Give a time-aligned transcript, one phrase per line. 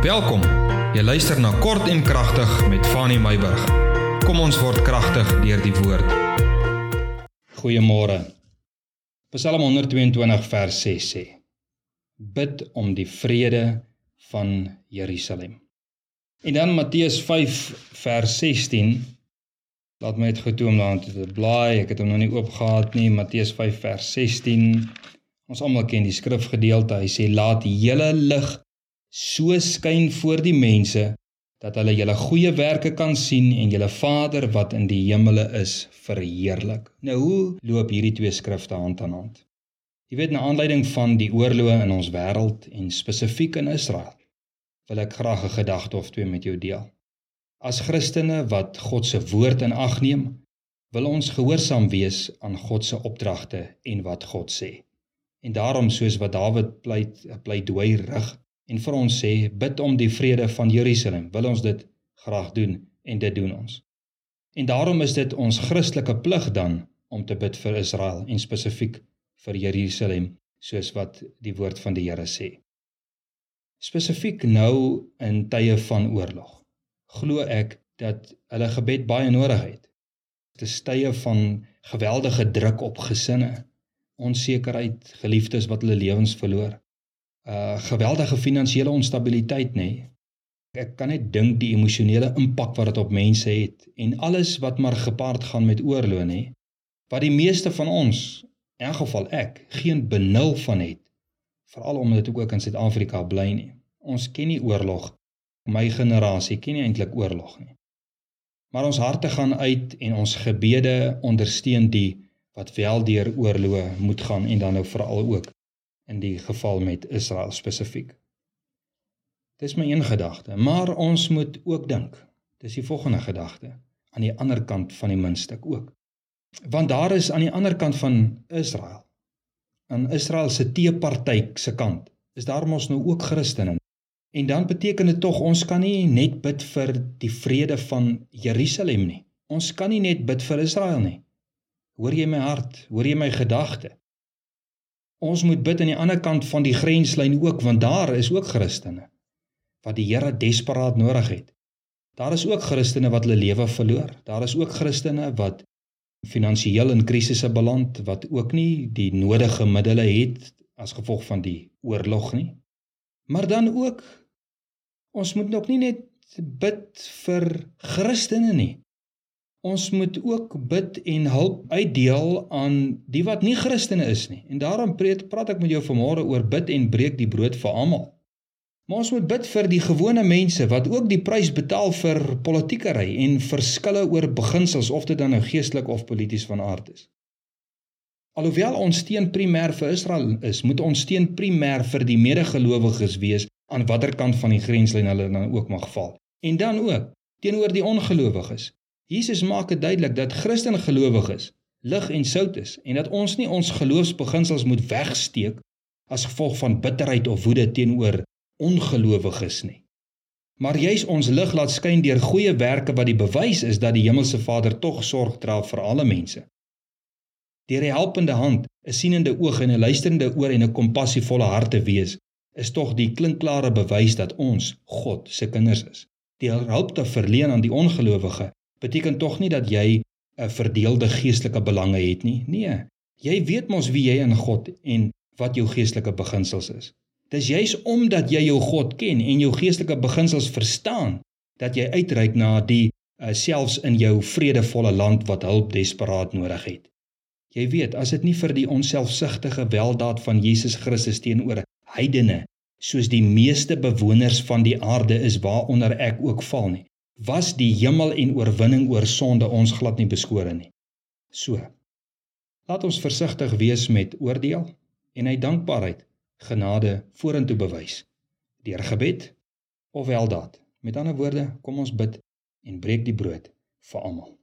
[0.00, 0.40] Welkom.
[0.96, 3.60] Jy luister na Kort en Kragtig met Fanny Meyburg.
[4.24, 6.14] Kom ons word kragtig deur die woord.
[7.60, 8.16] Goeiemôre.
[9.36, 11.24] Psalm 122 vers 6 sê:
[12.16, 13.60] Bid om die vrede
[14.30, 15.58] van Jerusalem.
[16.48, 17.60] En dan Matteus 5
[18.00, 18.96] vers 16
[20.00, 21.82] Laat my dit getoem daar te blaai.
[21.82, 23.10] Ek het hom nog nie oop gehad nie.
[23.12, 24.80] Matteus 5 vers 16.
[25.52, 27.02] Ons almal ken die skrifgedeelte.
[27.04, 28.48] Hy sê laat die hele lig
[29.10, 31.14] so skyn voor die mense
[31.60, 35.88] dat hulle julle goeie werke kan sien en julle Vader wat in die hemele is
[36.06, 36.88] verheerlik.
[37.04, 39.42] Nou hoe loop hierdie twee skrifte hand aan hand?
[40.10, 44.14] Jy weet na aanleiding van die oorloë in ons wêreld en spesifiek in Israel
[44.90, 46.86] wil ek graag 'n gedagte of twee met jou deel.
[47.62, 50.22] As Christene wat God se woord in ag neem,
[50.90, 54.82] wil ons gehoorsaam wees aan God se opdragte en wat God sê.
[55.46, 58.40] En daarom soos wat Dawid pleit, pleidooi rig
[58.70, 61.82] en vir ons sê bid om die vrede van Jerusalem, wil ons dit
[62.24, 63.80] graag doen en dit doen ons.
[64.54, 69.00] En daarom is dit ons Christelike plig dan om te bid vir Israel en spesifiek
[69.44, 72.50] vir Jerusalem soos wat die woord van die Here sê.
[73.80, 76.60] Spesifiek nou in tye van oorlog
[77.18, 79.88] glo ek dat hulle gebed baie nodig het.
[80.58, 81.40] Dit is tye van
[81.90, 83.50] geweldige druk op gesinne,
[84.20, 86.76] onsekerheid, geliefdes wat hulle lewens verloor.
[87.48, 89.90] Uh geweldige finansiële onstabiliteit nê.
[89.90, 90.08] Nee.
[90.78, 94.78] Ek kan net dink die emosionele impak wat dit op mense het en alles wat
[94.78, 96.40] maar gepaard gaan met oorlog nê.
[97.10, 98.44] Wat die meeste van ons,
[98.78, 101.00] in elk geval ek, geen benul van het.
[101.74, 103.72] Veral omdat ek ook in Suid-Afrika bly nie.
[103.98, 105.10] Ons ken nie oorlog
[105.68, 107.74] my generasie ken nie eintlik oorlog nie.
[108.74, 112.18] Maar ons harte gaan uit en ons gebede ondersteun die
[112.56, 115.50] wat wel deur oorloë moet gaan en dan nou veral ook
[116.10, 118.16] in die geval met Israel spesifiek.
[119.62, 122.16] Dis my een gedagte, maar ons moet ook dink.
[122.60, 123.76] Dis die volgende gedagte
[124.10, 125.92] aan die ander kant van die muntstuk ook.
[126.68, 129.06] Want daar is aan die ander kant van Israel
[129.90, 133.80] aan Israel se teeparty se kant is daar mos nou ook Christene
[134.30, 139.06] En dan beteken dit tog ons kan nie net bid vir die vrede van Jerusalem
[139.06, 139.24] nie.
[139.50, 141.16] Ons kan nie net bid vir Israel nie.
[141.98, 142.84] Hoor jy my hart?
[142.94, 143.90] Hoor jy my gedagte?
[145.20, 148.48] Ons moet bid aan die ander kant van die grenslyn ook want daar is ook
[148.52, 149.08] Christene
[149.84, 151.52] wat die Here desperaat nodig het.
[152.16, 154.10] Daar is ook Christene wat hulle lewe verloor.
[154.24, 155.62] Daar is ook Christene wat
[156.28, 161.70] finansiëel in krisisse beland wat ook nie die nodige middele het as gevolg van die
[161.80, 162.50] oorlog nie.
[163.32, 164.02] Maar dan ook
[165.10, 166.02] Ons moet ook nie net
[166.38, 167.46] bid vir
[167.94, 168.72] Christene nie.
[169.60, 172.76] Ons moet ook bid en hulp uitdeel aan
[173.12, 174.40] die wat nie Christene is nie.
[174.48, 177.70] En daarom praat praat ek met jou vanmôre oor bid en breek die brood vir
[177.82, 178.06] almal.
[178.88, 183.04] Maar ons moet bid vir die gewone mense wat ook die prys betaal vir politiekery
[183.26, 187.04] en verskille oor beginsels of dit dan nou geestelik of polities van aard is.
[188.40, 193.46] Alhoewel ons steun primêr vir Israel is, moet ons steun primêr vir die medegelowiges wees
[193.70, 196.14] aan watter kant van die grenslyn hulle dan ook mag val.
[196.42, 197.10] En dan ook
[197.44, 198.70] teenoor die ongelowiges.
[199.10, 201.50] Jesus maak dit duidelik dat Christen gelowiges
[201.82, 205.56] lig en sout is en dat ons nie ons geloofsbeginsels moet wegsteek
[206.14, 208.20] as gevolg van bitterheid of woede teenoor
[208.62, 209.80] ongelowiges nie.
[210.62, 214.04] Maar juis ons lig laat skyn deur goeie werke wat die bewys is dat die
[214.04, 216.44] hemelse Vader tog sorg dra vir alle mense.
[217.66, 221.70] Deur 'n helpende hand, 'n sienende oog en 'n luisterende oor en 'n kompassievolle hart
[221.70, 222.16] te wees,
[222.54, 226.06] is tog die klinkklare bewys dat ons God se kinders is.
[226.38, 230.02] Die hulp te verleen aan die ongelowige beteken tog nie dat jy
[230.40, 232.44] 'n verdeelde geestelike belange het nie.
[232.46, 232.84] Nee,
[233.20, 236.92] jy weet mos wie jy in God en wat jou geestelike beginsels is.
[237.28, 241.20] Dis juis omdat jy jou God ken en jou geestelike beginsels verstaan
[241.60, 246.64] dat jy uitreik na die uh, selfs in jou vredevolle land wat hulp desperaat nodig
[246.64, 246.88] het.
[247.54, 251.62] Jy weet, as dit nie vir die onselfsugtige weldaad van Jesus Christus teenoor
[251.96, 252.44] heidene
[252.80, 256.89] soos die meeste bewoners van die aarde is waaronder ek ook val nie
[257.24, 260.70] was die hemel en oorwinning oor sonde ons glad nie beskore nie.
[261.30, 261.60] So
[262.70, 264.64] laat ons versigtig wees met oordeel
[265.18, 266.06] en uit dankbaarheid
[266.48, 268.04] genade vorentoe bewys.
[268.64, 269.30] Deur gebed
[269.90, 270.60] of weldaad.
[270.80, 272.20] Met ander woorde kom ons bid
[272.64, 273.50] en breek die brood
[273.90, 274.39] vir almal